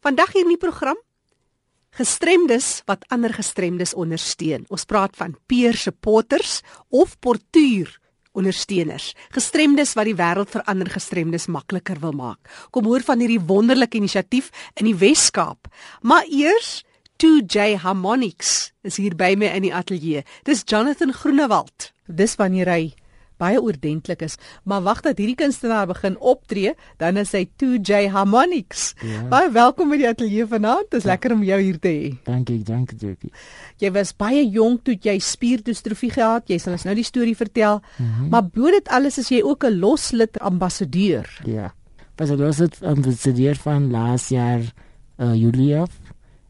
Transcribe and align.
Vandag 0.00 0.32
hier 0.32 0.46
in 0.46 0.54
die 0.54 0.60
program 0.60 0.96
gestremdes 1.98 2.80
wat 2.88 3.02
ander 3.12 3.34
gestremdes 3.36 3.92
ondersteun. 3.92 4.62
Ons 4.72 4.86
praat 4.88 5.16
van 5.18 5.34
peer 5.50 5.76
supporters 5.76 6.60
of 6.88 7.18
portuur 7.20 7.90
ondersteuners. 8.32 9.10
Gestremdes 9.34 9.92
wat 9.98 10.08
die 10.08 10.16
wêreld 10.16 10.48
vir 10.54 10.64
ander 10.70 10.88
gestremdes 10.88 11.50
makliker 11.52 12.00
wil 12.00 12.14
maak. 12.16 12.40
Kom 12.72 12.88
hoor 12.88 13.04
van 13.04 13.20
hierdie 13.20 13.42
wonderlike 13.44 13.98
inisiatief 14.00 14.48
in 14.80 14.88
die 14.88 14.96
Wes-Kaap. 14.96 15.68
Maar 16.00 16.24
eers 16.32 16.80
2J 17.20 17.76
Harmonics 17.82 18.70
is 18.86 18.96
hier 18.96 19.12
by 19.18 19.34
my 19.36 19.52
in 19.52 19.68
die 19.68 19.74
ateljee. 19.74 20.24
Dis 20.48 20.64
Jonathan 20.64 21.12
Groenewald. 21.12 21.90
Dis 22.08 22.38
wanneer 22.40 22.72
hy 22.72 22.82
baie 23.40 23.60
oordentlik 23.62 24.22
is. 24.26 24.36
Maar 24.68 24.84
wag 24.86 25.00
dat 25.06 25.18
hierdie 25.20 25.38
kunstenaar 25.38 25.88
begin 25.90 26.18
optree, 26.18 26.74
dan 27.00 27.18
is 27.20 27.32
hy 27.36 27.46
2J 27.62 28.10
Harmonics. 28.12 28.90
Ja. 29.00 29.24
Baie 29.32 29.50
welkom 29.54 29.92
by 29.92 30.00
die 30.00 30.08
ateljee 30.10 30.46
vanaand. 30.50 30.90
Dit 30.90 31.00
is 31.00 31.08
ja. 31.08 31.14
lekker 31.14 31.34
om 31.36 31.44
jou 31.46 31.60
hier 31.60 31.80
te 31.80 31.92
hê. 31.94 32.12
Dankie, 32.28 32.60
dankie 32.66 32.98
Jackie. 33.00 33.32
Jy 33.80 33.92
was 33.96 34.12
baie 34.16 34.44
jonk 34.44 34.84
toe 34.84 34.96
jy 35.00 35.16
spierdistrofie 35.24 36.12
gehad. 36.14 36.48
Jy 36.50 36.60
sal 36.60 36.76
ons 36.76 36.86
nou 36.88 36.94
die 36.98 37.06
storie 37.06 37.36
vertel. 37.36 37.80
Mm 37.96 38.06
-hmm. 38.06 38.28
Maar 38.34 38.46
bo 38.46 38.70
dit 38.70 38.88
alles 38.88 39.18
is 39.18 39.28
jy 39.28 39.42
ook 39.42 39.64
'n 39.64 39.78
loslid 39.80 40.38
ambassadeur. 40.38 41.26
Ja. 41.44 41.72
Was 42.16 42.30
'n 42.30 42.36
loslid 42.36 42.78
ambassadeur 42.82 43.56
van 43.56 43.90
laas 43.90 44.28
jaar 44.28 44.60
uh, 45.18 45.34
Julie 45.34 45.76
af. 45.76 45.90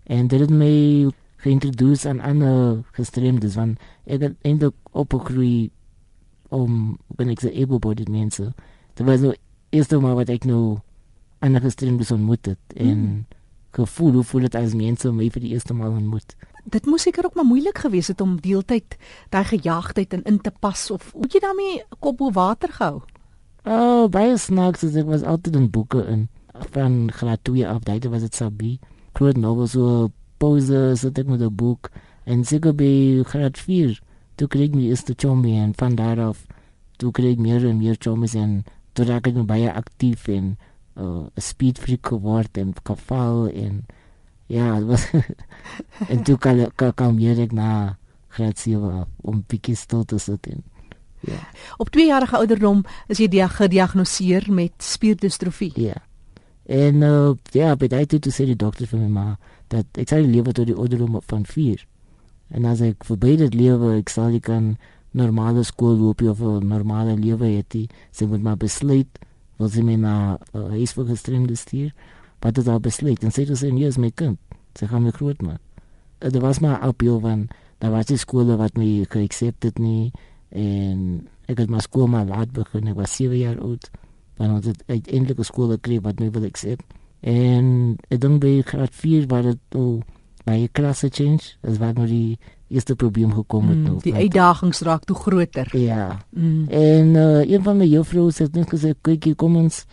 En 0.07 0.27
dit 0.27 0.41
het 0.41 0.51
my 0.51 1.11
geïntroduceer 1.37 2.11
aan 2.11 2.20
ander 2.20 2.83
gestremdes 2.93 3.55
van 3.55 3.77
ek 4.05 4.20
het 4.20 4.34
eintlik 4.43 4.75
opgegroei 4.93 5.70
om 6.51 6.99
ben 7.17 7.31
ek 7.33 7.41
se 7.41 7.51
able-bodied 7.51 8.09
mense. 8.11 8.53
Dit 8.99 9.07
was 9.07 9.23
nou 9.25 9.35
eerste 9.71 9.99
maar 10.03 10.19
wat 10.19 10.31
ek 10.33 10.47
nou 10.49 10.79
ander 11.41 11.63
gestremdes 11.63 12.11
ontmoet 12.11 12.53
het 12.53 12.75
en 12.77 12.99
mm. 12.99 13.21
gevoel 13.79 14.19
hoe 14.19 14.25
voel 14.25 14.49
dit 14.49 14.57
as 14.59 14.75
mense 14.77 15.13
my 15.15 15.31
vir 15.33 15.45
die 15.45 15.53
eerste 15.55 15.75
maal 15.75 15.95
ontmoet. 15.97 16.35
Dit 16.71 16.87
moes 16.87 17.07
seker 17.07 17.25
ook 17.25 17.39
maar 17.39 17.48
moeilik 17.48 17.79
gewees 17.79 18.11
het 18.12 18.20
om 18.20 18.37
deeltyd 18.42 18.98
daai 19.33 19.45
gejaagdheid 19.45 20.12
in 20.19 20.27
in 20.29 20.41
te 20.41 20.53
pas 20.61 20.91
of 20.91 21.12
hoe 21.12 21.31
jy 21.31 21.41
daarmee 21.41 21.81
kop 21.98 22.19
bo 22.19 22.31
water 22.34 22.73
gehou. 22.77 23.01
Oh, 23.64 24.09
baie 24.09 24.37
snaaks 24.39 24.85
ek 24.85 25.09
was 25.09 25.23
altyd 25.23 25.57
in 25.57 25.70
boeke 25.70 26.05
in 26.09 26.29
van 26.75 27.12
graad 27.12 27.41
2 27.48 27.69
af, 27.69 27.85
daai 27.87 28.01
was 28.09 28.27
dit 28.27 28.35
Sabi. 28.35 28.79
Groot 29.17 29.37
novel 29.37 29.67
so 29.67 30.11
pose 30.39 30.97
so 30.97 31.11
dit 31.11 31.27
met 31.27 31.41
'n 31.41 31.55
boek 31.55 31.91
en 32.25 32.45
seker 32.45 32.75
by 32.75 33.23
graad 33.25 33.59
4 33.59 34.01
toe 34.41 34.48
kry 34.48 34.70
ek 34.70 34.77
my 34.77 34.88
eerste 34.88 35.12
chommie 35.20 35.58
en 35.60 35.74
van 35.77 35.96
daar 35.98 36.20
af 36.30 36.46
toe 37.00 37.12
kry 37.16 37.34
ek 37.34 37.42
meer 37.44 37.66
en 37.69 37.80
meer 37.80 37.98
chommies 38.00 38.36
en 38.41 38.62
toe 38.96 39.05
raak 39.08 39.28
ek 39.28 39.41
baie 39.48 39.69
aktief 39.69 40.28
en 40.33 40.56
'n 40.96 41.05
uh, 41.05 41.27
speed 41.36 41.78
freak 41.78 42.08
geword 42.12 42.56
en 42.58 42.72
geval 42.84 43.48
en 43.52 43.84
ja, 44.48 44.80
was 44.88 45.06
en 46.12 46.24
toe 46.24 46.38
kan 46.38 46.66
kan 46.77 46.92
kan 46.94 47.20
ek 47.20 47.52
na 47.52 47.96
kreatief 48.28 48.80
om 49.22 49.44
bietjie 49.46 49.77
stil 49.77 50.05
te 50.05 50.18
sit 50.18 50.46
en 50.46 50.64
ja. 51.20 51.36
Op 51.77 51.91
2 51.91 52.06
jarige 52.06 52.36
ouderdom 52.36 52.84
is 53.06 53.18
jy 53.18 53.28
gediagnoseer 53.48 54.46
met 54.48 54.72
spierdistrofie. 54.78 55.72
Ja. 55.77 56.00
En 56.64 56.94
uh, 56.94 57.34
ja, 57.52 57.77
by 57.77 57.86
daai 57.86 58.06
toe 58.06 58.33
sê 58.33 58.46
die 58.46 58.56
dokter 58.56 58.86
vir 58.86 59.00
my 59.05 59.08
maar 59.08 59.36
dat 59.68 59.86
ek 60.00 60.08
sal 60.08 60.24
lewe 60.24 60.52
tot 60.52 60.66
die 60.66 60.77
ouderdom 60.77 61.20
van 61.27 61.44
4. 61.44 61.84
En 62.51 62.67
as 62.67 62.81
ek 62.83 63.05
verby 63.06 63.37
dit 63.39 63.55
lewe, 63.55 63.97
ek 64.01 64.11
sal 64.11 64.33
nie 64.34 64.43
kan 64.43 64.75
normale 65.12 65.62
skool 65.67 65.97
loop 65.98 66.23
of 66.23 66.41
'n 66.41 66.67
normale 66.67 67.17
lewe 67.17 67.47
hê 67.47 67.62
nie. 67.75 67.89
Sy 68.11 68.27
moet 68.27 68.42
maar 68.42 68.57
besluit 68.57 69.19
wat 69.59 69.73
sy 69.73 69.83
my 69.83 69.97
na 69.97 70.39
uh, 70.55 70.69
huis 70.70 70.92
vir 70.92 71.07
gestremde 71.07 71.57
stuur. 71.57 71.91
Wat 72.41 72.55
dit 72.55 72.69
al 72.69 72.81
besluit 72.81 73.23
en 73.23 73.31
sê 73.31 73.45
dit 73.45 73.51
is 73.51 73.62
nie 73.62 73.84
eens 73.84 73.98
my 73.98 74.11
kind. 74.11 74.39
Sy 74.75 74.87
gaan 74.87 75.03
my 75.03 75.11
groot 75.11 75.42
maak. 75.42 75.61
Uh, 76.20 76.31
dit 76.31 76.41
was 76.42 76.61
maar 76.61 76.92
jou 76.98 77.20
van 77.20 77.48
daar 77.79 77.91
was 77.91 78.07
die 78.07 78.17
skole 78.17 78.57
wat 78.57 78.77
my 78.77 79.05
geaccepted 79.09 79.79
nie 79.79 80.12
en 80.51 81.29
ek 81.47 81.58
het 81.58 81.70
maar 81.70 81.83
skool 81.83 82.07
maar 82.07 82.27
laat 82.27 82.53
begin. 82.53 82.89
Ek 82.89 82.97
was 82.97 83.17
7 83.17 83.36
jaar 83.39 83.58
oud. 83.61 83.91
Dan 84.36 84.55
het 84.55 84.67
ek 84.67 84.83
uiteindelik 84.86 85.39
'n 85.39 85.45
skool 85.45 85.69
gekry 85.69 86.01
wat 86.01 86.20
my 86.20 86.30
wil 86.30 86.45
accept. 86.45 86.85
En 87.20 87.97
ek 88.08 88.20
dink 88.20 88.41
by 88.41 88.63
graad 88.64 88.95
4 88.95 89.27
was 89.29 89.45
dit 89.45 89.77
oh, 89.77 90.01
baie 90.50 90.68
klasse 90.68 91.08
change 91.08 91.55
as 91.62 91.78
wat 91.78 91.98
nou 91.98 92.06
die 92.11 92.38
eerste 92.70 92.94
probleem 92.94 93.33
gekom 93.34 93.68
het 93.68 93.78
mm, 93.78 93.86
nou. 93.86 93.98
Die 94.02 94.14
uitdagings 94.14 94.83
raak 94.86 95.06
toe 95.08 95.16
groter. 95.16 95.70
Ja. 95.77 96.20
Mm. 96.30 96.68
En 96.68 97.14
uh, 97.18 97.42
een 97.42 97.62
van 97.66 97.80
my 97.80 97.88
juffroue 97.90 98.34
het 98.34 98.55
net 98.55 98.70
gesê 98.70 98.94
kyk 99.02 99.30
hier 99.30 99.38
kom 99.38 99.56
ons 99.58 99.84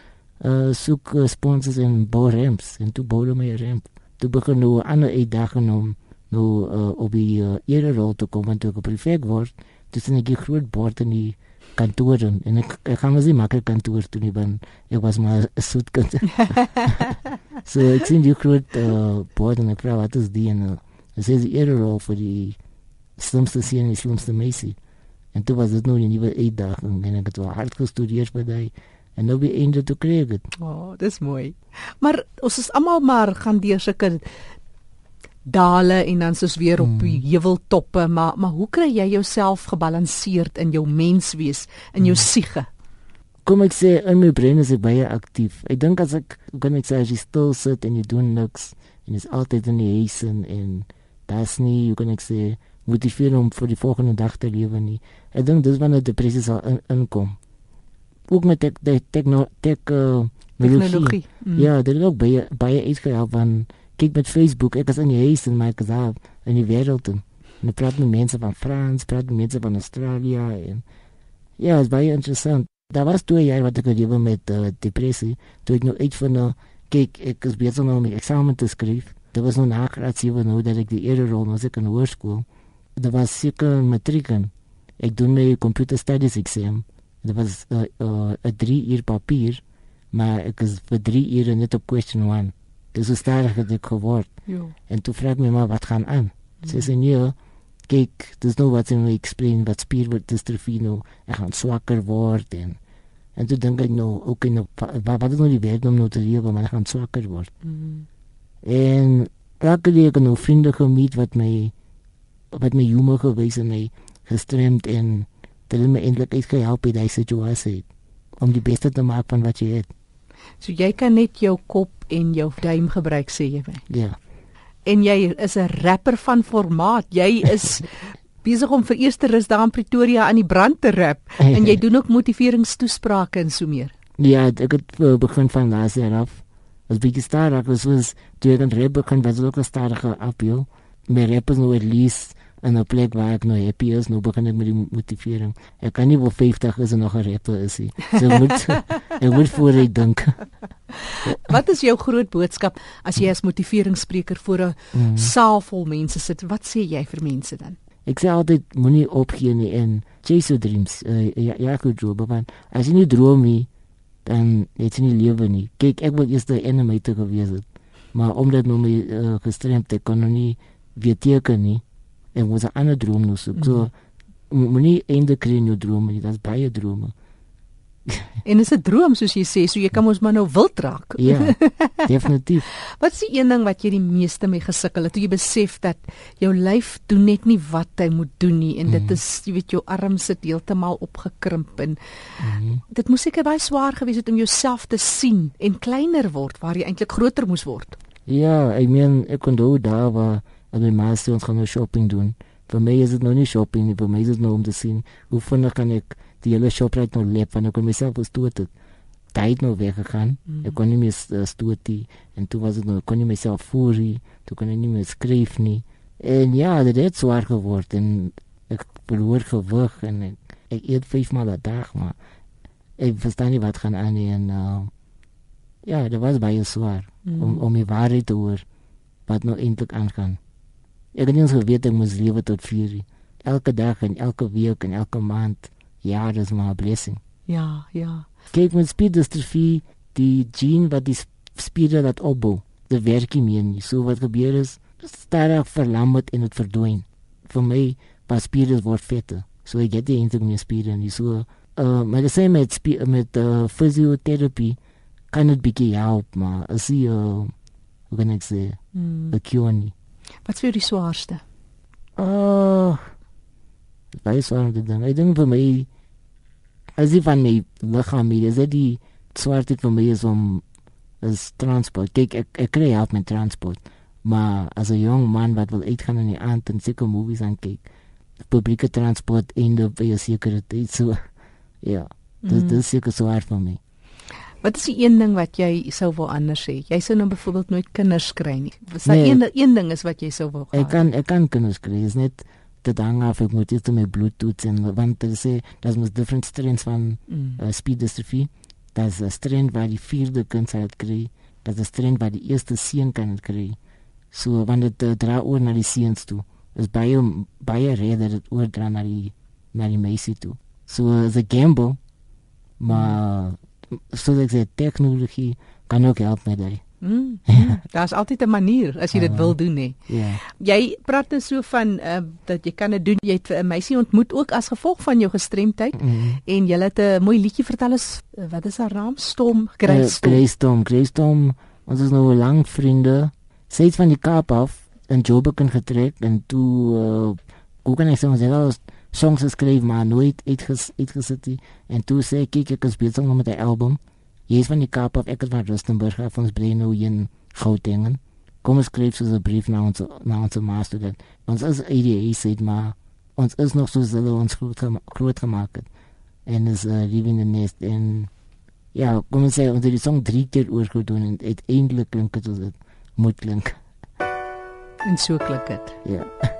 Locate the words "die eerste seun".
302.33-303.11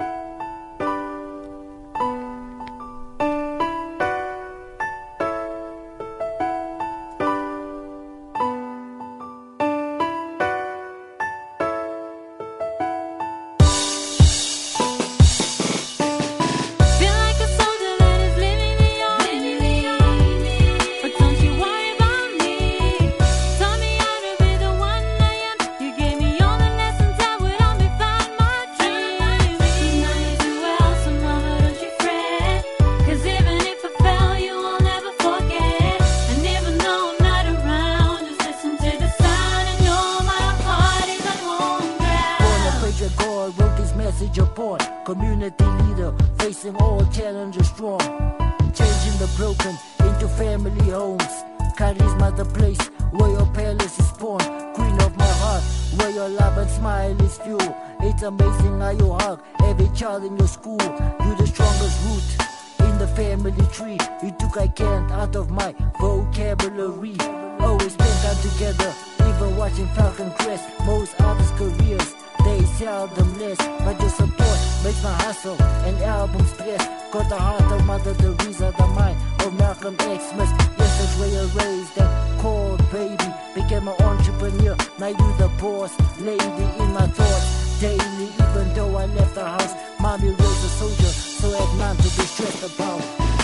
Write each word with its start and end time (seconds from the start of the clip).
It's 58.18 58.24
amazing 58.24 58.80
how 58.80 58.90
you 58.90 59.14
hug 59.14 59.44
every 59.64 59.90
child 59.90 60.24
in 60.24 60.36
your 60.38 60.48
school. 60.48 60.82
You're 60.82 61.38
the 61.38 61.46
strongest 61.46 62.02
root 62.04 62.90
in 62.90 62.98
the 62.98 63.06
family 63.10 63.52
tree. 63.72 64.00
You 64.24 64.32
took 64.40 64.58
I 64.58 64.70
can't 64.70 65.12
out 65.12 65.36
of 65.36 65.52
my 65.52 65.76
vocabulary. 66.02 67.16
Always 67.60 67.94
spend 67.94 68.18
time 68.24 68.42
together, 68.42 68.92
even 69.22 69.56
watching 69.56 69.86
Falcon 69.90 70.32
Crest. 70.32 70.68
Most 70.84 71.14
artists' 71.22 71.52
careers, 71.60 72.16
they 72.44 72.60
seldom 72.82 73.38
less. 73.38 73.58
But 73.86 74.02
your 74.02 74.10
support 74.10 74.60
makes 74.84 75.04
my 75.04 75.14
hustle 75.22 75.62
and 75.86 75.96
album 76.02 76.44
stress. 76.48 76.84
Got 77.12 77.30
the 77.30 77.38
heart 77.38 77.72
of 77.72 77.86
Mother 77.86 78.16
Teresa, 78.16 78.74
the 78.80 78.88
mind 78.98 79.20
of 79.46 79.54
Malcolm 79.60 79.96
X. 80.00 80.34
Must 80.34 80.56
yes, 80.80 81.20
way 81.22 81.30
you 81.34 81.46
raised 81.54 81.96
that 81.98 82.42
cold 82.42 82.82
baby. 82.92 83.32
Became 83.54 83.88
an 83.88 84.02
entrepreneur, 84.02 84.76
now 84.98 85.08
you 85.10 85.38
the 85.38 85.52
boss, 85.62 85.94
lady 86.20 86.66
in 86.82 86.94
my 86.94 87.06
thoughts 87.06 87.57
daily. 87.80 88.26
Even 88.26 88.74
though 88.74 88.96
I 88.98 89.06
left 89.06 89.36
the 89.36 89.46
house, 89.46 89.74
mommy 90.00 90.32
was 90.32 90.64
a 90.64 90.70
soldier, 90.80 91.04
so 91.04 91.56
I 91.56 91.62
had 91.62 91.78
none 91.78 91.98
to 91.98 92.04
be 92.04 92.10
stressed 92.10 92.64
about. 92.64 93.37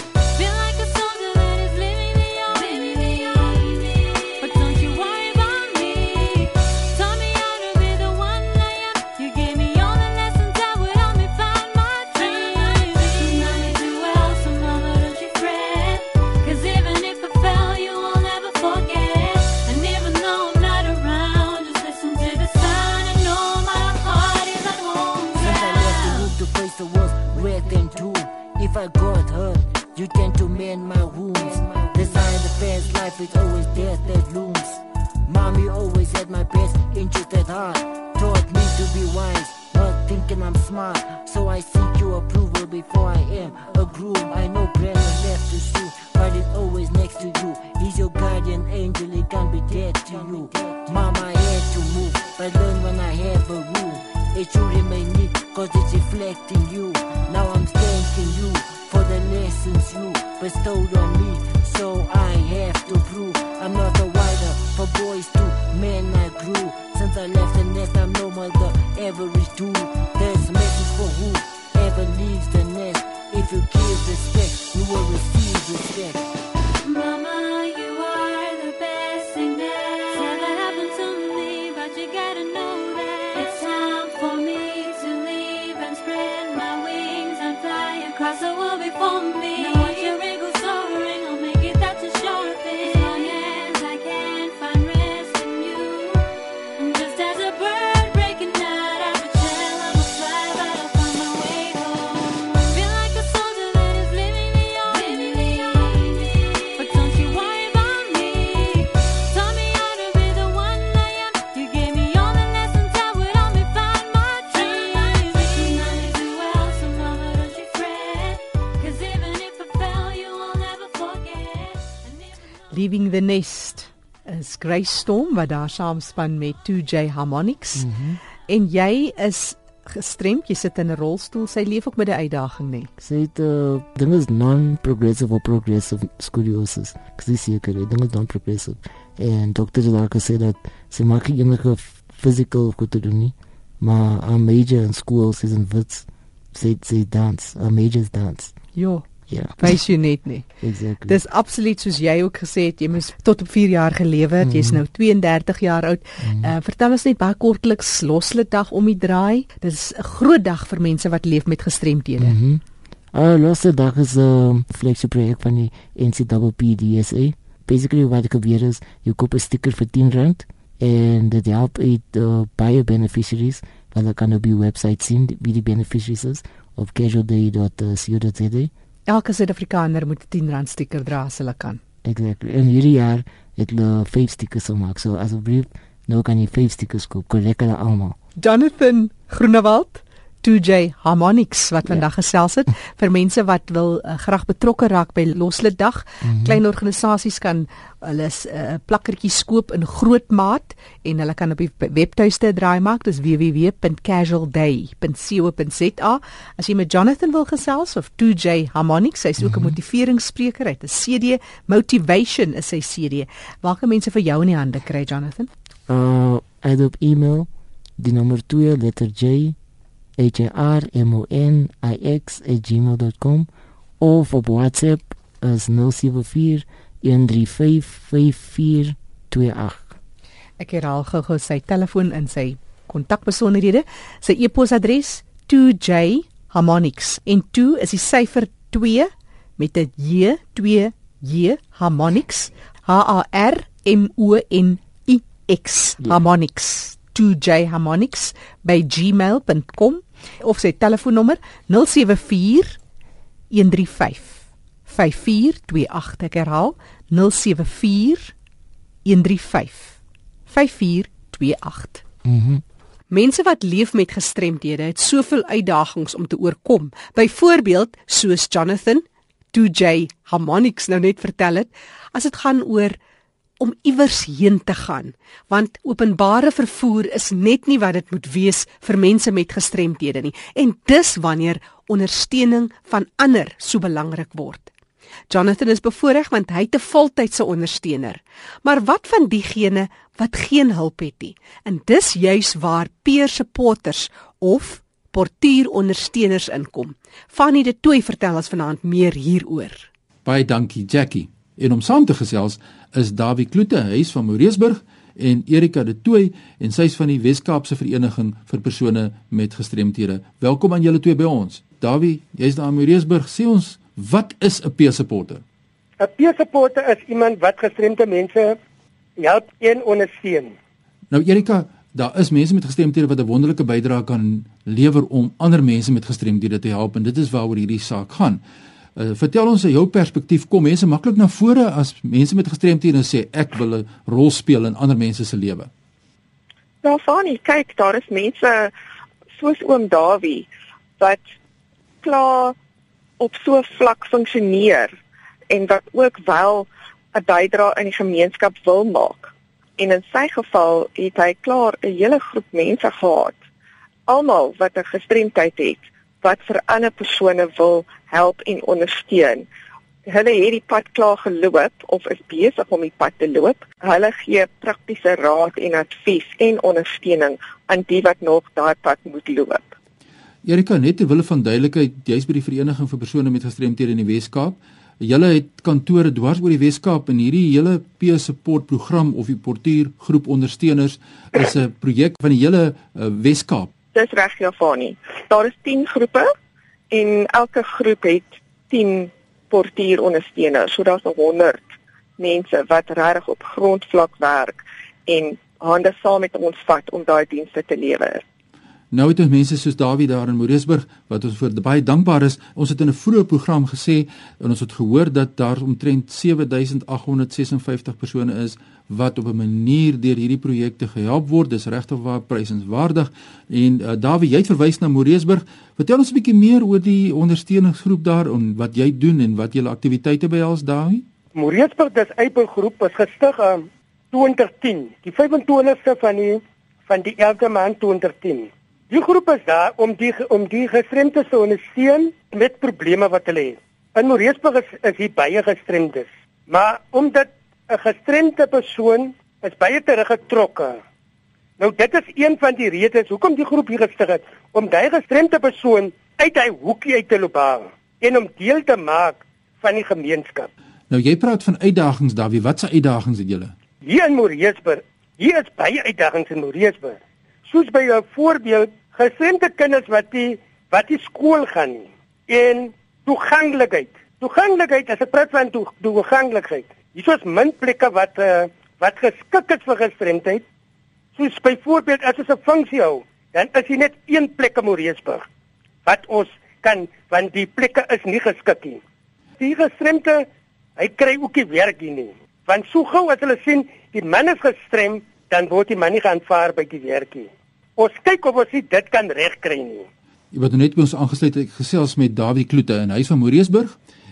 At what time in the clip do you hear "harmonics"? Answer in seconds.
127.08-127.84, 191.04-191.70, 208.72-209.24, 236.54-237.18, 241.80-242.52, 246.14-246.98, 247.70-248.32, 270.22-270.88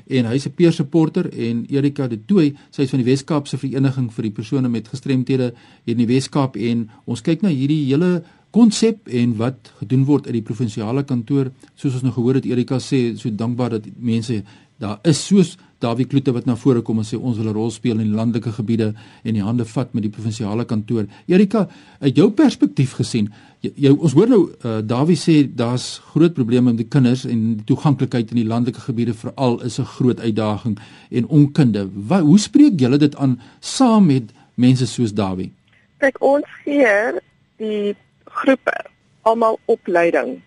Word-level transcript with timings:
en 0.10 0.26
hy's 0.26 0.48
'n 0.48 0.56
peer 0.58 0.74
supporter 0.74 1.30
en 1.30 1.66
Erika 1.70 2.08
de 2.08 2.18
Tooi, 2.18 2.56
sy's 2.72 2.90
van 2.90 3.00
die 3.00 3.06
Wes-Kaapse 3.06 3.58
Vereniging 3.58 4.10
vir 4.12 4.24
die 4.24 4.32
persone 4.32 4.70
met 4.70 4.88
gestremthede 4.88 5.54
hier 5.86 5.94
in 5.94 5.98
die 5.98 6.08
Wes-Kaap 6.08 6.58
en 6.58 6.90
ons 7.06 7.22
kyk 7.22 7.42
na 7.44 7.50
hierdie 7.50 7.86
hele 7.86 8.24
konsep 8.52 9.08
en 9.08 9.38
wat 9.38 9.72
gedoen 9.80 10.06
word 10.06 10.26
uit 10.26 10.34
die 10.34 10.42
provinsiale 10.42 11.04
kantoor. 11.04 11.52
Soos 11.76 11.94
ons 11.94 12.04
nou 12.04 12.12
gehoor 12.12 12.36
het 12.36 12.46
Erika 12.46 12.80
sê, 12.80 13.16
so 13.16 13.30
dankbaar 13.30 13.70
dat 13.70 13.84
mense 13.98 14.44
daar 14.82 15.00
is 15.08 15.22
soos 15.28 15.58
Dawie 15.82 16.06
Kloete 16.06 16.34
wat 16.34 16.46
na 16.46 16.56
vore 16.56 16.84
kom 16.86 17.00
en 17.02 17.06
sê 17.06 17.18
ons 17.18 17.38
wil 17.38 17.50
'n 17.50 17.54
rol 17.54 17.72
speel 17.72 18.00
in 18.00 18.10
die 18.10 18.18
landelike 18.18 18.52
gebiede 18.54 18.94
en 19.24 19.34
die 19.34 19.42
hande 19.42 19.66
vat 19.66 19.94
met 19.94 20.04
die 20.04 20.12
provinsiale 20.12 20.66
kantoor. 20.66 21.06
Erika, 21.28 21.68
uit 22.00 22.16
jou 22.16 22.30
perspektief 22.32 22.94
gesien, 22.94 23.32
jy 23.62 23.90
ons 23.90 24.14
hoor 24.14 24.30
nou 24.30 24.42
uh, 24.50 24.82
Dawie 24.82 25.18
sê 25.18 25.44
daar's 25.56 26.02
groot 26.14 26.34
probleme 26.34 26.72
met 26.72 26.78
die 26.78 26.88
kinders 26.88 27.26
en 27.26 27.56
die 27.58 27.66
toeganklikheid 27.66 28.30
in 28.30 28.42
die 28.42 28.46
landelike 28.46 28.80
gebiede 28.80 29.14
veral 29.14 29.62
is 29.62 29.80
'n 29.80 29.86
groot 29.86 30.20
uitdaging 30.20 30.78
en 31.12 31.28
onkunde. 31.28 31.90
Wat 31.94 32.22
hoe 32.22 32.40
spreek 32.40 32.80
julle 32.80 32.98
dit 32.98 33.16
aan 33.16 33.40
saam 33.60 34.06
met 34.06 34.32
mense 34.56 34.86
soos 34.86 35.14
Dawie? 35.14 35.52
Kyk, 35.98 36.22
ons 36.22 36.46
gee 36.64 37.22
die 37.58 37.96
groepe 38.26 38.86
almal 39.22 39.60
opleiding 39.66 40.42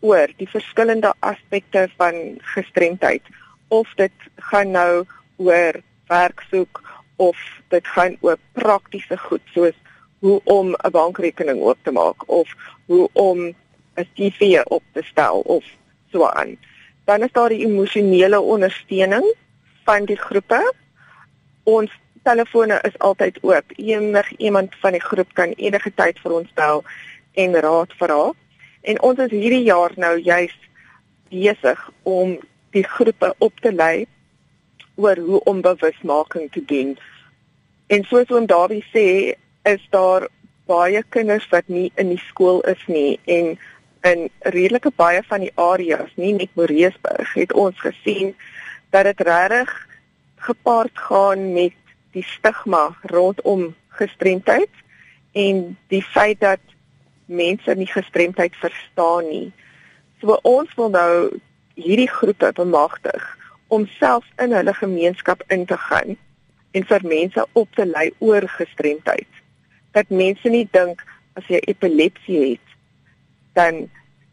oor 0.00 0.28
die 0.36 0.48
verskillende 0.48 1.12
aspekte 1.20 1.88
van 1.96 2.14
gestremdheid 2.54 3.22
of 3.68 3.88
dit 3.94 4.12
gaan 4.36 4.70
nou 4.70 5.04
oor 5.36 5.80
werk 6.06 6.44
soek 6.50 6.82
of 7.16 7.38
dit 7.68 7.86
gaan 7.86 8.16
oor 8.20 8.38
praktiese 8.52 9.18
goed 9.18 9.42
soos 9.54 9.76
hoe 10.18 10.40
om 10.44 10.74
'n 10.74 10.90
bankrekening 10.90 11.60
oop 11.60 11.78
te 11.82 11.90
maak 11.90 12.28
of 12.28 12.48
hoe 12.86 13.08
om 13.12 13.38
'n 13.94 14.08
CV 14.14 14.62
op 14.64 14.82
te 14.92 15.02
stel 15.02 15.40
of 15.40 15.64
so 16.12 16.26
aan. 16.26 16.56
Dan 17.04 17.22
is 17.22 17.32
daar 17.32 17.48
die 17.48 17.66
emosionele 17.66 18.40
ondersteuning 18.40 19.34
van 19.84 20.04
die 20.04 20.16
groepe. 20.16 20.74
Ons 21.62 21.90
telefone 22.22 22.78
is 22.82 22.98
altyd 22.98 23.38
oop. 23.42 23.64
Enig 23.76 24.36
iemand 24.36 24.74
van 24.80 24.92
die 24.92 25.00
groep 25.00 25.32
kan 25.32 25.52
enige 25.56 25.92
tyd 25.94 26.18
vir 26.18 26.32
ons 26.32 26.52
bel 26.54 26.84
en 27.32 27.60
raad 27.60 27.92
vra. 27.92 28.32
En 28.80 29.02
ons 29.02 29.18
is 29.18 29.30
hierdie 29.30 29.62
jaar 29.62 29.92
nou 29.96 30.18
juis 30.18 30.58
besig 31.28 31.90
om 32.02 32.38
die 32.74 32.84
groepe 32.84 33.34
op 33.38 33.60
te 33.62 33.72
lei 33.72 34.06
oor 34.94 35.18
hoe 35.18 35.40
om 35.50 35.62
bewusmaking 35.62 36.50
te 36.52 36.62
doen 36.64 36.94
En 37.86 38.04
soos 38.08 38.30
oom 38.32 38.46
Dawie 38.48 38.80
sê, 38.94 39.34
is 39.68 39.82
daar 39.92 40.28
baie 40.68 41.02
kinders 41.12 41.44
wat 41.52 41.68
nie 41.68 41.90
in 42.00 42.14
die 42.14 42.22
skool 42.30 42.62
is 42.70 42.80
nie 42.88 43.18
en 43.28 43.56
in 44.08 44.22
redelike 44.54 44.92
baie 44.96 45.20
van 45.28 45.44
die 45.44 45.52
areas, 45.60 46.12
nie 46.20 46.32
net 46.36 46.52
Moreesburg, 46.56 47.34
het 47.36 47.52
ons 47.52 47.80
gesien 47.80 48.32
dat 48.92 49.04
dit 49.08 49.20
regtig 49.28 49.72
gepaard 50.48 51.04
gaan 51.08 51.52
met 51.52 51.76
die 52.16 52.24
stigma 52.28 52.86
rondom 53.12 53.70
gestremdheid 54.00 54.82
en 55.32 55.62
die 55.92 56.02
feit 56.04 56.40
dat 56.40 56.60
mense 57.26 57.74
nie 57.76 57.88
gestremdheid 57.88 58.56
verstaan 58.60 59.28
nie. 59.28 59.48
So 60.20 60.38
ons 60.42 60.72
wil 60.76 60.92
nou 60.92 61.12
hierdie 61.74 62.10
groepe 62.10 62.52
bemagtig 62.52 63.24
om 63.68 63.86
self 63.98 64.26
in 64.42 64.52
hulle 64.52 64.74
gemeenskap 64.74 65.42
in 65.48 65.66
te 65.66 65.76
gaan 65.76 66.16
en 66.74 66.86
vir 66.90 67.06
mense 67.06 67.46
op 67.52 67.74
te 67.74 67.86
lei 67.86 68.10
oor 68.18 68.46
gestremdheid. 68.56 69.30
Dat 69.94 70.10
mense 70.10 70.50
nie 70.50 70.66
dink 70.72 71.02
as 71.38 71.46
jy 71.50 71.60
epilepsie 71.70 72.40
het 72.44 72.74
dan 73.58 73.86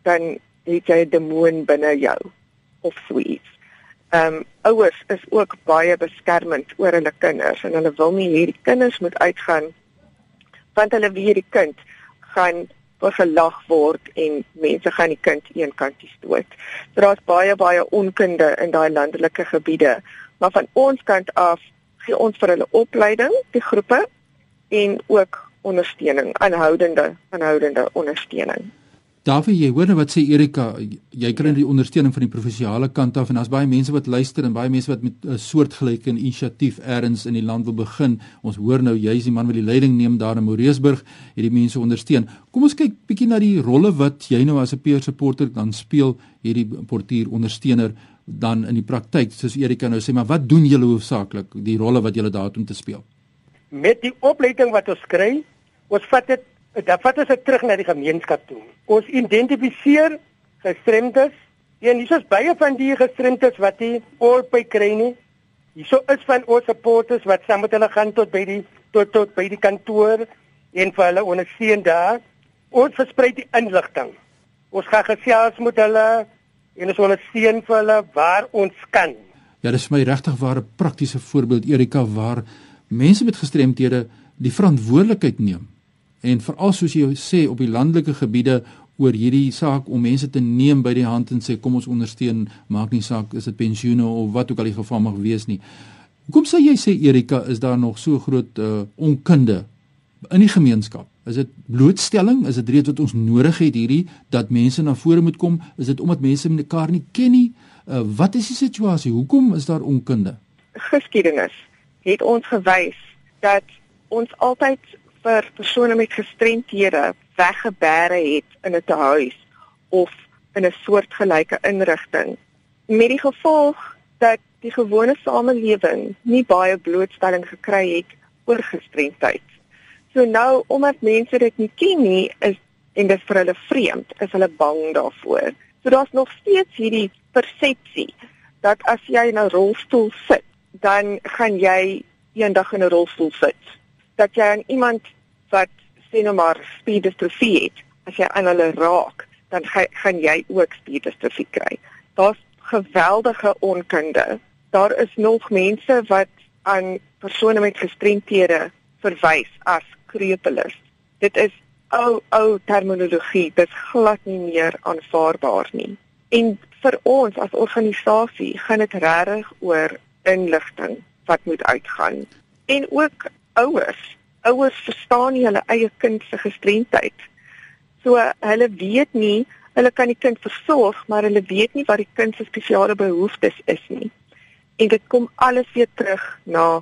dan 0.05 0.37
het 0.65 0.87
jy 0.87 1.05
'n 1.05 1.09
demoon 1.09 1.65
binne 1.65 1.97
jou 1.97 2.19
of 2.81 2.95
so 3.07 3.19
iets. 3.19 3.49
Ehm 4.09 4.33
um, 4.33 4.45
ouers 4.61 5.03
is 5.07 5.23
ook 5.29 5.55
baie 5.63 5.97
beskermend 5.97 6.73
oor 6.77 6.91
hulle 6.91 7.13
kinders 7.17 7.63
en 7.63 7.73
hulle 7.73 7.93
wil 7.97 8.11
nie 8.11 8.29
hierdie 8.29 8.59
kinders 8.61 8.99
moet 8.99 9.17
uitgaan 9.17 9.73
want 10.73 10.91
hulle 10.91 11.11
weet 11.11 11.39
die 11.39 11.49
kind 11.49 11.77
gaan 12.19 12.67
vergelag 13.01 13.59
word 13.67 14.11
en 14.13 14.41
mense 14.63 14.93
gaan 14.95 15.13
die 15.13 15.19
kind 15.27 15.51
eenkant 15.57 15.99
toe 15.99 16.09
stoot. 16.15 16.57
So 16.93 17.03
daar's 17.05 17.23
baie 17.25 17.55
baie 17.59 17.85
onkunde 17.89 18.53
in 18.61 18.73
daai 18.75 18.89
landelike 18.93 19.45
gebiede, 19.53 19.99
maar 20.39 20.53
van 20.57 20.67
ons 20.73 21.03
kant 21.03 21.33
af 21.33 21.61
gee 22.05 22.17
ons 22.17 22.37
vir 22.41 22.55
hulle 22.55 22.67
opleiding, 22.77 23.33
die 23.53 23.61
groepe 23.61 24.05
en 24.69 24.99
ook 25.07 25.41
ondersteuning, 25.61 26.31
aanhoudende 26.41 27.11
aanhoudende 27.29 27.89
ondersteuning. 27.93 28.71
Daarvoor 29.21 29.53
jy 29.53 29.67
hoor 29.69 29.85
nou 29.85 29.95
wat 29.99 30.09
sê 30.15 30.23
Erika, 30.33 30.63
jy 31.13 31.29
kry 31.37 31.51
die 31.53 31.65
ondersteuning 31.69 32.09
van 32.15 32.23
die 32.23 32.31
provinsiale 32.33 32.87
kant 32.89 33.19
af 33.21 33.29
en 33.29 33.37
daar's 33.37 33.51
baie 33.53 33.67
mense 33.69 33.93
wat 33.93 34.07
luister 34.09 34.47
en 34.47 34.55
baie 34.55 34.71
mense 34.73 34.89
wat 34.89 35.03
met 35.05 35.13
'n 35.21 35.37
soortgelyke 35.37 36.09
inisiatief 36.09 36.79
elders 36.79 37.27
in 37.27 37.35
die 37.37 37.45
land 37.45 37.65
wil 37.65 37.75
begin. 37.85 38.19
Ons 38.41 38.55
hoor 38.55 38.81
nou 38.81 38.95
jy's 38.97 39.25
die 39.25 39.31
man 39.31 39.45
wat 39.45 39.53
die 39.53 39.61
leiding 39.61 39.93
neem 39.95 40.17
daar 40.17 40.37
in 40.37 40.43
Moreesburg, 40.43 41.03
hierdie 41.35 41.53
mense 41.53 41.79
ondersteun. 41.79 42.27
Kom 42.51 42.63
ons 42.63 42.73
kyk 42.73 42.93
bietjie 43.05 43.27
na 43.27 43.37
die 43.37 43.61
rolle 43.61 43.91
wat 43.91 44.25
jy 44.29 44.43
nou 44.43 44.57
as 44.57 44.73
'n 44.73 44.79
peer 44.79 45.03
supporter 45.03 45.53
dan 45.53 45.71
speel, 45.71 46.17
hierdie 46.41 46.65
portier 46.65 47.29
ondersteuner 47.29 47.93
dan 48.25 48.65
in 48.65 48.73
die 48.73 48.83
praktyk. 48.83 49.31
Soos 49.31 49.55
Erika 49.55 49.87
nou 49.87 49.99
sê, 49.99 50.13
maar 50.13 50.25
wat 50.25 50.49
doen 50.49 50.65
julle 50.65 50.85
hoofsaaklik 50.85 51.45
die 51.63 51.77
rolle 51.77 52.01
wat 52.01 52.15
julle 52.15 52.31
daar 52.31 52.45
het 52.45 52.57
om 52.57 52.65
te 52.65 52.73
speel? 52.73 53.03
Met 53.69 54.01
die 54.01 54.13
opleiding 54.19 54.71
wat 54.71 54.89
ons 54.89 55.05
kry, 55.07 55.43
ons 55.89 56.03
vat 56.09 56.27
dit 56.27 56.41
dan 56.73 56.99
vat 57.03 57.17
ons 57.19 57.27
dit 57.27 57.43
terug 57.45 57.63
na 57.67 57.75
die 57.75 57.87
gemeenskap 57.87 58.43
toe. 58.47 58.61
Ons 58.87 59.07
identifiseer 59.11 60.17
gestremdes 60.63 61.33
en 61.81 61.99
hier 61.99 62.13
is 62.15 62.27
baie 62.31 62.53
van 62.57 62.77
die 62.79 62.93
gestremdes 62.95 63.57
wat 63.59 63.79
die 63.81 63.99
olpy 64.23 64.63
kry 64.63 64.93
nie. 64.95 65.13
Hierso 65.75 66.01
is 66.11 66.23
van 66.27 66.45
ons 66.47 66.67
supporters 66.67 67.25
wat 67.27 67.43
saam 67.47 67.65
met 67.65 67.73
hulle 67.75 67.89
gaan 67.91 68.13
tot 68.15 68.31
by 68.31 68.43
die 68.47 68.61
tot 68.95 69.11
tot 69.11 69.33
by 69.35 69.47
die 69.51 69.59
kantoor 69.59 70.23
en 70.71 70.93
vir 70.95 71.05
hulle 71.09 71.23
ondersteun 71.33 71.83
daar. 71.83 72.21
Ons 72.71 72.95
versprei 72.95 73.31
die 73.35 73.47
inligting. 73.57 74.13
Ons 74.71 74.87
gaan 74.87 75.03
gesels 75.09 75.59
met 75.59 75.79
hulle 75.79 76.05
en 76.79 76.93
ons 76.93 77.03
ondersteun 77.03 77.59
vir 77.67 77.77
hulle 77.81 77.99
waar 78.15 78.47
ons 78.55 78.87
kan. 78.95 79.15
Ja, 79.61 79.71
dis 79.75 79.89
vir 79.89 79.97
my 79.97 80.03
regtig 80.07 80.39
waar 80.39 80.63
'n 80.63 80.69
praktiese 80.77 81.19
voorbeeld 81.19 81.67
Erika 81.67 82.05
waar 82.05 82.43
mense 82.87 83.23
met 83.23 83.35
gestremthede 83.35 84.07
die 84.37 84.51
verantwoordelikheid 84.51 85.39
neem 85.39 85.67
en 86.21 86.41
veral 86.41 86.73
soos 86.73 86.95
jy 86.95 87.11
sê 87.17 87.45
op 87.49 87.61
die 87.61 87.69
landelike 87.71 88.13
gebiede 88.13 88.61
oor 89.01 89.15
hierdie 89.17 89.49
saak 89.55 89.89
om 89.89 90.03
mense 90.05 90.29
te 90.29 90.41
neem 90.43 90.83
by 90.85 90.93
die 90.93 91.07
hand 91.07 91.31
en 91.33 91.41
sê 91.41 91.57
kom 91.59 91.79
ons 91.79 91.89
ondersteun 91.89 92.45
maak 92.69 92.91
nie 92.93 93.01
saak 93.05 93.33
is 93.37 93.49
dit 93.49 93.57
pensioene 93.57 94.05
of 94.05 94.29
wat 94.35 94.51
ook 94.51 94.61
al 94.61 94.69
die 94.69 94.77
geval 94.77 95.01
mag 95.01 95.17
wees 95.21 95.47
nie. 95.49 95.59
Hoekom 96.27 96.45
sê 96.45 96.61
jy 96.61 96.75
sê 96.77 96.93
Erika 97.09 97.41
is 97.49 97.59
daar 97.59 97.79
nog 97.79 97.97
so 97.97 98.19
groot 98.21 98.59
uh, 98.61 98.83
onkunde 98.95 99.63
in 100.29 100.43
die 100.43 100.51
gemeenskap? 100.51 101.07
Is 101.25 101.35
dit 101.41 101.49
blootstelling? 101.65 102.45
Is 102.49 102.57
dit 102.61 102.69
reeds 102.69 102.91
wat 102.91 103.01
ons 103.03 103.13
nodig 103.17 103.57
het 103.61 103.75
hierdie 103.77 104.05
dat 104.33 104.53
mense 104.53 104.81
na 104.85 104.93
vore 104.97 105.21
moet 105.21 105.37
kom? 105.41 105.59
Is 105.77 105.89
dit 105.89 105.99
omdat 106.01 106.21
mense 106.21 106.49
mekaar 106.49 106.93
nie 106.93 107.03
ken 107.11 107.33
nie? 107.33 107.49
Uh, 107.89 108.03
wat 108.17 108.37
is 108.37 108.47
die 108.53 108.57
situasie? 108.57 109.11
Hoekom 109.11 109.53
is 109.57 109.65
daar 109.65 109.81
onkunde? 109.81 110.37
Geskiedenis 110.91 111.53
het 112.05 112.21
ons 112.21 112.47
gewys 112.47 112.97
dat 113.41 113.65
ons 114.07 114.29
altyd 114.37 114.79
vir 115.23 115.51
persone 115.55 115.95
met 115.95 116.13
gestremthede 116.13 117.13
weggebere 117.37 118.19
het 118.35 118.49
in 118.63 118.75
'n 118.75 118.83
tehuis 118.85 119.37
of 119.89 120.11
in 120.55 120.65
'n 120.65 120.73
soortgelyke 120.83 121.57
inrigting 121.61 122.37
met 122.85 123.07
die 123.07 123.19
gevolg 123.19 123.97
dat 124.17 124.39
die 124.59 124.71
gewone 124.71 125.15
samelewing 125.23 126.15
nie 126.21 126.43
baie 126.45 126.77
blootstelling 126.77 127.47
gekry 127.47 127.95
het 127.95 128.11
oor 128.45 128.63
gestremdheid. 128.63 129.47
So 130.13 130.25
nou 130.25 130.63
omdat 130.67 131.01
mense 131.01 131.37
dit 131.37 131.57
nie 131.57 131.71
ken 131.75 132.01
nie, 132.01 132.31
is 132.39 132.57
en 132.93 133.07
dit 133.07 133.21
vir 133.27 133.35
hulle 133.35 133.55
vreemd, 133.69 134.13
is 134.19 134.31
hulle 134.31 134.49
bang 134.59 134.93
daarvoor. 134.93 135.53
So 135.83 135.89
daar's 135.89 136.11
nog 136.11 136.31
steeds 136.41 136.75
hierdie 136.75 137.11
persepsie 137.31 138.13
dat 138.59 138.83
as 138.83 138.99
jy 139.07 139.27
in 139.31 139.39
'n 139.39 139.49
rolstoel 139.49 140.11
sit, 140.27 140.43
dan 140.71 141.19
gaan 141.23 141.57
jy 141.57 142.03
eendag 142.33 142.73
in 142.73 142.83
'n 142.83 142.89
rolstoel 142.89 143.31
sit 143.31 143.80
dat 144.21 144.37
jy 144.37 144.47
aan 144.53 144.63
iemand 144.67 145.07
wat 145.49 145.71
sê 146.11 146.21
nou 146.25 146.35
maar 146.37 146.59
spierdistrofie 146.77 147.55
het, 147.63 147.83
as 148.09 148.19
jy 148.19 148.27
aan 148.29 148.49
hulle 148.51 148.71
raak, 148.77 149.25
dan 149.53 149.65
ga, 149.67 149.85
gaan 150.03 150.19
jy 150.21 150.41
ook 150.47 150.75
spierdistrofie 150.81 151.47
kry. 151.55 151.79
Daar's 152.19 152.39
geweldige 152.71 153.55
onkunde. 153.59 154.39
Daar 154.71 154.93
is 154.99 155.11
nog 155.15 155.49
mense 155.49 156.03
wat 156.07 156.31
aan 156.61 156.99
persone 157.19 157.59
met 157.59 157.77
gestremthede 157.77 158.69
verwys 159.01 159.49
as 159.59 159.85
krepeles. 160.05 160.75
Dit 161.19 161.37
is 161.37 161.53
ou 161.91 162.21
ou 162.29 162.59
terminologie, 162.65 163.51
dit 163.55 163.67
is 163.67 163.81
glad 163.91 164.19
nie 164.23 164.39
meer 164.39 164.77
aanvaarbaar 164.81 165.69
nie. 165.75 165.97
En 166.29 166.55
vir 166.81 166.97
ons 167.03 167.37
as 167.43 167.57
organisasie 167.65 168.53
gaan 168.65 168.83
dit 168.85 168.93
regtig 169.03 169.51
oor 169.59 169.97
inligting 170.23 171.01
wat 171.25 171.43
moet 171.43 171.63
uitgaan. 171.63 172.25
En 172.65 172.87
ook 172.89 173.27
ouers 173.53 174.01
ouers 174.47 174.77
verstaan 174.85 175.35
nie 175.35 175.45
hulle 175.45 175.61
eie 175.71 175.89
kind 176.01 176.23
se 176.29 176.39
gestremdheid. 176.41 177.25
So 178.03 178.17
hulle 178.17 178.69
weet 178.77 179.13
nie, 179.13 179.45
hulle 179.77 179.91
kan 179.93 180.09
die 180.11 180.17
kind 180.17 180.39
versorg, 180.41 180.97
maar 181.07 181.27
hulle 181.27 181.43
weet 181.47 181.75
nie 181.77 181.85
wat 181.87 182.01
die 182.01 182.09
kind 182.17 182.37
se 182.37 182.47
spesiale 182.47 182.97
behoeftes 182.97 183.57
is 183.71 183.83
nie. 183.89 184.09
En 184.81 184.89
dit 184.89 185.03
kom 185.13 185.29
alles 185.35 185.69
weer 185.75 185.89
terug 185.95 186.23
na 186.49 186.81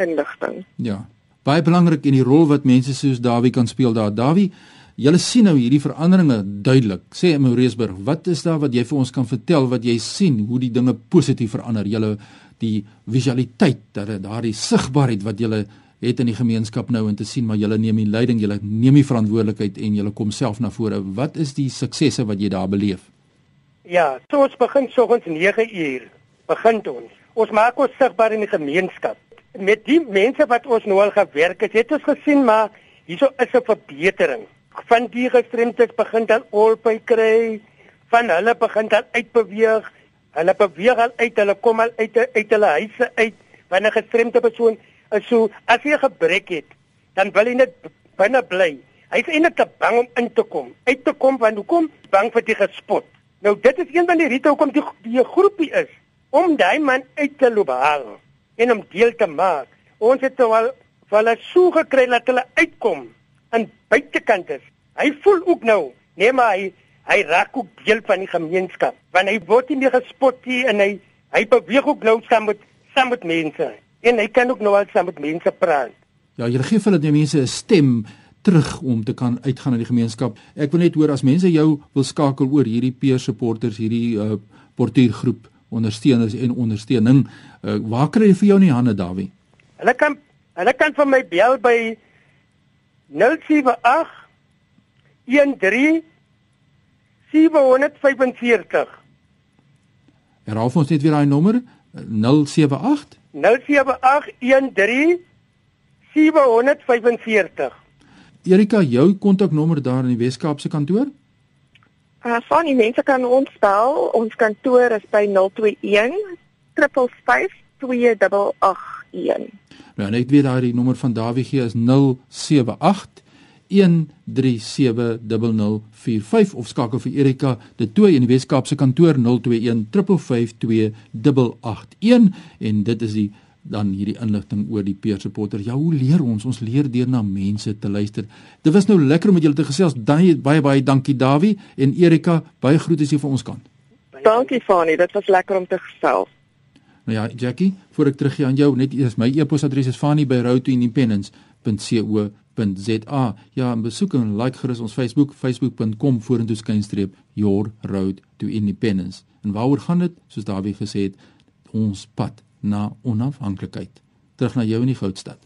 inligting. 0.00 0.62
Ja. 0.76 1.02
Baie 1.42 1.62
belangrik 1.66 2.06
in 2.06 2.14
die 2.14 2.26
rol 2.26 2.46
wat 2.52 2.68
mense 2.68 2.94
soos 2.94 3.18
Dawie 3.20 3.50
kan 3.50 3.66
speel 3.66 3.94
daar. 3.96 4.12
Dawie, 4.14 4.52
julle 4.94 5.18
sien 5.18 5.48
nou 5.48 5.56
hierdie 5.58 5.82
veranderinge 5.82 6.38
duidelik. 6.62 7.08
Sê 7.18 7.34
Maureesburg, 7.42 7.98
wat 8.06 8.30
is 8.30 8.44
daar 8.46 8.60
wat 8.62 8.74
jy 8.76 8.84
vir 8.86 9.00
ons 9.02 9.10
kan 9.10 9.26
vertel 9.26 9.66
wat 9.72 9.82
jy 9.82 9.96
sien 9.98 10.38
hoe 10.46 10.62
die 10.62 10.70
dinge 10.70 10.94
positief 10.94 11.56
verander? 11.56 11.88
Julle 11.90 12.14
die 12.62 12.84
visualiteit 13.10 13.88
dat 13.90 14.12
daardie 14.22 14.54
sigbaarheid 14.54 15.24
wat 15.26 15.40
julle 15.42 15.64
het 16.02 16.20
in 16.20 16.26
die 16.26 16.36
gemeenskap 16.36 16.90
nou 16.90 17.06
en 17.08 17.16
te 17.16 17.24
sien 17.28 17.46
maar 17.46 17.58
julle 17.60 17.78
neem 17.78 18.00
die 18.02 18.10
leiding, 18.10 18.40
julle 18.42 18.58
neem 18.62 18.98
die 18.98 19.06
verantwoordelikheid 19.06 19.78
en 19.78 19.98
julle 20.00 20.12
kom 20.18 20.30
self 20.34 20.60
na 20.60 20.70
vore. 20.74 20.98
Wat 21.18 21.36
is 21.36 21.54
die 21.54 21.68
suksesse 21.70 22.26
wat 22.26 22.42
jy 22.42 22.50
daar 22.52 22.68
beleef? 22.68 23.06
Ja, 23.86 24.18
so 24.30 24.42
ons 24.42 24.56
begin 24.58 24.88
soggens 24.94 25.26
9 25.26 25.68
uur. 25.70 26.08
Begin 26.50 26.82
ons. 26.90 27.10
Ons 27.34 27.50
maak 27.54 27.78
ons 27.80 27.94
sigbaar 27.98 28.34
in 28.34 28.42
die 28.44 28.50
gemeenskap. 28.50 29.18
Met 29.58 29.84
die 29.86 30.00
mense 30.00 30.46
wat 30.48 30.66
ons 30.66 30.84
nou 30.88 30.98
al 31.02 31.12
gewerk 31.14 31.62
het, 31.66 31.74
het 31.76 31.92
ons 31.94 32.04
gesien 32.06 32.44
maar 32.44 32.70
hierso 33.06 33.30
is 33.38 33.54
'n 33.54 33.64
verbetering. 33.64 34.46
Van 34.88 35.06
die 35.06 35.28
gestremdes 35.30 35.94
begin 35.96 36.26
dan 36.26 36.42
olpy 36.50 37.00
kry, 37.04 37.60
van 38.10 38.28
hulle 38.28 38.54
begin 38.54 38.88
dan 38.88 39.04
uitbeweeg. 39.12 39.92
Hulle 40.32 40.54
beweeg 40.54 40.98
al 40.98 41.12
uit, 41.16 41.36
hulle 41.36 41.54
kom 41.54 41.80
al 41.80 41.90
uit 41.96 42.16
uit 42.16 42.50
hulle 42.50 42.66
huise 42.66 43.10
uit 43.14 43.34
wanneer 43.68 43.90
'n 43.90 44.02
gestremde 44.02 44.40
persoon 44.40 44.78
is 45.12 45.26
so 45.28 45.50
as 45.66 45.82
jy 45.84 45.94
'n 45.94 46.04
gebrek 46.04 46.48
het, 46.48 46.68
dan 47.14 47.30
wil 47.32 47.46
jy 47.46 47.54
net 47.54 47.74
binne 48.16 48.42
bly. 48.42 48.78
Hy's 49.12 49.28
eintlik 49.28 49.56
te 49.56 49.66
bang 49.78 49.98
om 49.98 50.08
in 50.16 50.32
te 50.32 50.42
kom. 50.42 50.74
Uit 50.88 51.04
te 51.04 51.12
kom 51.12 51.36
want 51.38 51.56
hoekom? 51.56 51.90
Bang 52.10 52.30
vir 52.32 52.42
die 52.42 52.54
gespot. 52.54 53.04
Nou 53.40 53.56
dit 53.60 53.78
is 53.78 53.90
een 53.92 54.06
van 54.06 54.18
die 54.18 54.28
rite 54.28 54.48
hoekom 54.48 54.72
die 54.72 54.84
die 55.02 55.24
groepie 55.24 55.70
is 55.70 55.90
om 56.30 56.56
daai 56.56 56.78
man 56.78 57.02
uit 57.14 57.38
te 57.38 57.50
loop 57.50 57.68
haal 57.68 58.20
en 58.56 58.72
om 58.72 58.84
deel 58.90 59.12
te 59.16 59.26
maak. 59.26 59.68
Ons 59.98 60.20
het 60.24 60.40
al 60.40 60.70
vir 61.10 61.18
hulle 61.18 61.36
so 61.52 61.70
gekry 61.70 62.06
dat 62.06 62.26
hulle 62.26 62.44
uitkom 62.56 63.08
in 63.52 63.70
buitekant 63.92 64.50
is. 64.50 64.64
Hy 64.96 65.12
voel 65.24 65.42
ook 65.46 65.64
nou, 65.68 65.92
nee 66.16 66.32
maar 66.32 66.56
hy 66.56 66.72
hy 67.10 67.22
raak 67.26 67.56
ook 67.56 67.84
deel 67.84 68.00
van 68.06 68.22
die 68.22 68.30
gemeenskap. 68.30 68.94
Want 69.12 69.28
hy 69.28 69.40
word 69.46 69.68
nie 69.68 69.82
meer 69.82 69.92
gespot 69.92 70.38
nie 70.46 70.62
en 70.70 70.80
hy 70.80 70.90
hy 71.34 71.46
beweeg 71.48 71.86
ook 71.86 72.04
nou 72.04 72.20
saam 72.28 72.48
met 72.48 72.60
saam 72.94 73.10
met 73.12 73.24
mense 73.24 73.72
en 74.02 74.18
hy 74.18 74.28
kan 74.34 74.50
ook 74.50 74.60
nou 74.60 74.74
al 74.76 74.88
saam 74.92 75.08
met 75.10 75.20
mense 75.22 75.52
praat. 75.58 75.94
Ja, 76.40 76.48
jy 76.48 76.62
gee 76.64 76.80
vir 76.80 76.90
hulle 76.90 77.02
die 77.02 77.12
mense 77.14 77.40
'n 77.40 77.46
stem 77.46 78.04
terug 78.42 78.80
om 78.80 79.04
te 79.04 79.14
kan 79.14 79.38
uitgaan 79.42 79.72
in 79.72 79.82
die 79.82 79.86
gemeenskap. 79.86 80.38
Ek 80.56 80.72
wil 80.72 80.80
net 80.80 80.94
hoor 80.94 81.10
as 81.10 81.22
mense 81.22 81.50
jou 81.50 81.80
wil 81.94 82.04
skakel 82.04 82.50
oor 82.50 82.64
hierdie 82.64 82.92
peer 82.92 83.18
supporters, 83.18 83.78
hierdie 83.78 84.18
uh, 84.18 84.36
portuïergroep 84.74 85.48
ondersteuners 85.70 86.34
en 86.34 86.50
ondersteuning, 86.50 87.28
uh, 87.62 87.78
waar 87.88 88.10
kry 88.10 88.26
jy 88.26 88.34
vir 88.34 88.48
jou 88.48 88.56
in 88.60 88.66
die 88.66 88.74
hande 88.74 88.94
Dawie? 88.94 89.30
Hulle 89.78 89.94
kan 89.94 90.18
hulle 90.58 90.72
kan 90.76 90.92
vir 90.92 91.06
my 91.06 91.22
bel 91.28 91.56
by 91.58 91.76
078 93.08 94.08
13 95.26 96.02
745 97.32 98.88
Herhaal 100.44 100.70
ons 100.74 100.90
net 100.90 101.02
weer 101.02 101.14
daai 101.14 101.26
nommer 101.26 101.62
uh, 101.62 101.64
078 102.02 103.21
078 103.32 104.74
13 104.74 105.20
745 106.14 107.80
Erika, 108.42 108.80
jou 108.82 109.14
kontaknommer 109.14 109.82
daar 109.82 110.02
in 110.02 110.08
die 110.16 110.16
Wes-Kaapse 110.16 110.68
kantoor? 110.68 111.06
Uh 112.26 112.38
van 112.48 112.64
die 112.64 112.74
mense 112.74 113.02
kan 113.02 113.24
ons 113.24 113.50
bel. 113.58 114.10
Ons 114.18 114.34
kantoor 114.34 114.90
is 114.90 115.04
by 115.10 115.24
021 115.30 116.14
355 116.74 117.54
2881. 117.78 119.50
Nou 119.94 120.10
net 120.10 120.30
weer 120.30 120.42
daai 120.42 120.72
nommer 120.72 120.96
van 120.96 121.12
Dawie 121.12 121.44
gee 121.44 121.64
is 121.64 121.74
078 121.74 123.22
1370045 123.72 126.54
of 126.54 126.68
skakel 126.68 127.00
vir 127.00 127.12
Erika 127.12 127.58
de 127.76 127.92
Tooi 127.92 128.14
in 128.14 128.20
die 128.26 128.34
Wes-Kaapse 128.34 128.74
kantoor 128.76 129.14
021 129.16 129.86
3552881 129.90 129.96
en 132.58 132.82
dit 132.84 133.02
is 133.02 133.12
die 133.12 133.32
dan 133.62 133.92
hierdie 133.94 134.18
inligting 134.18 134.66
oor 134.70 134.82
die 134.82 134.96
peer 134.98 135.20
supporter. 135.22 135.60
Ja, 135.62 135.74
hoe 135.78 135.94
leer 135.94 136.22
ons? 136.22 136.44
Ons 136.44 136.60
leer 136.60 136.90
deur 136.90 137.08
na 137.08 137.22
mense 137.22 137.78
te 137.78 137.88
luister. 137.88 138.24
Dit 138.62 138.72
was 138.74 138.86
nou 138.90 139.00
lekker 139.00 139.28
om 139.30 139.34
met 139.38 139.44
julle 139.46 139.54
te 139.54 139.64
gesels. 139.64 139.94
Baie 139.94 140.36
baie 140.36 140.60
baie 140.60 140.82
dankie 140.82 141.16
Dawie 141.16 141.58
en 141.76 141.94
Erika. 141.94 142.42
Baie 142.60 142.78
groete 142.78 143.04
hier 143.06 143.18
van 143.22 143.30
ons 143.30 143.42
kant. 143.42 143.72
Dankie 144.22 144.62
Fani, 144.62 144.96
dit 144.96 145.12
was 145.12 145.26
lekker 145.26 145.56
om 145.56 145.66
te 145.66 145.78
gesels. 145.78 146.28
Nou 147.04 147.18
ja, 147.18 147.28
Jackie, 147.34 147.74
voor 147.90 148.06
ek 148.06 148.16
teruggaan 148.16 148.52
aan 148.52 148.56
jou, 148.56 148.76
net 148.78 148.92
eers 148.94 149.16
my 149.18 149.26
e-posadres 149.34 149.88
is 149.90 149.98
fani@roadtoindependence.co.za. 152.54 153.34
Ja, 153.52 153.76
besoek 153.76 154.14
en 154.14 154.36
like 154.36 154.58
gerus 154.58 154.78
ons 154.78 154.92
Facebook, 154.92 155.32
facebook.com 155.34 156.22
vorentoe 156.22 156.56
skynstreep 156.56 157.14
your 157.32 157.72
road 157.80 158.20
to 158.36 158.46
independence. 158.46 159.22
En 159.42 159.52
waaroor 159.52 159.78
gaan 159.78 159.98
dit? 159.98 160.12
Soos 160.26 160.44
Dawie 160.44 160.74
gesê 160.74 161.02
het, 161.02 161.16
ons 161.70 162.06
pad 162.14 162.42
na 162.60 162.92
onafhanklikheid. 163.02 164.02
Terug 164.34 164.54
na 164.54 164.64
jou 164.64 164.80
in 164.80 164.86
die 164.86 164.96
goudstad. 164.96 165.38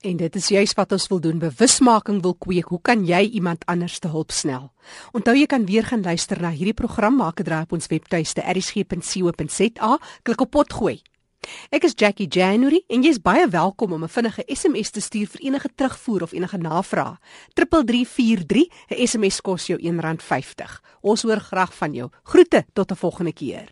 En 0.00 0.16
dit 0.16 0.34
is 0.34 0.48
juis 0.48 0.72
wat 0.78 0.92
ons 0.92 1.08
wil 1.10 1.20
doen, 1.20 1.38
bewusmaking 1.38 2.22
wil 2.22 2.34
kweek. 2.38 2.68
Hoe 2.70 2.80
kan 2.82 3.04
jy 3.06 3.20
iemand 3.34 3.66
anders 3.66 3.98
te 3.98 4.08
hulp 4.08 4.30
snel? 4.30 4.70
Onthou 5.12 5.34
jy 5.36 5.46
kan 5.46 5.66
weer 5.66 5.84
gaan 5.84 6.02
luister 6.02 6.40
na 6.40 6.50
hierdie 6.54 6.74
program 6.74 7.16
maak 7.16 7.40
'n 7.40 7.44
draai 7.44 7.62
op 7.62 7.72
ons 7.72 7.86
webtuiste 7.86 8.42
erisg.co.za, 8.42 9.98
klik 10.22 10.40
op 10.40 10.50
potgooi. 10.50 11.02
Ek 11.70 11.84
is 11.84 11.92
Jackie 11.96 12.28
January 12.28 12.82
en 12.88 13.02
jy's 13.02 13.20
baie 13.20 13.48
welkom 13.48 13.92
om 13.92 14.02
'n 14.04 14.08
vinnige 14.08 14.42
SMS 14.46 14.90
te 14.90 15.00
stuur 15.00 15.26
vir 15.26 15.40
enige 15.40 15.68
terugvoer 15.74 16.22
of 16.22 16.32
enige 16.32 16.58
navrae. 16.58 17.18
3343, 17.54 18.70
'n 18.88 19.06
SMS 19.06 19.40
kos 19.40 19.66
jou 19.66 19.78
R1.50. 19.78 20.80
Ons 21.00 21.22
hoor 21.22 21.40
graag 21.40 21.74
van 21.74 21.94
jou. 21.94 22.10
Groete 22.22 22.64
tot 22.72 22.90
'n 22.90 22.96
volgende 22.96 23.32
keer. 23.32 23.68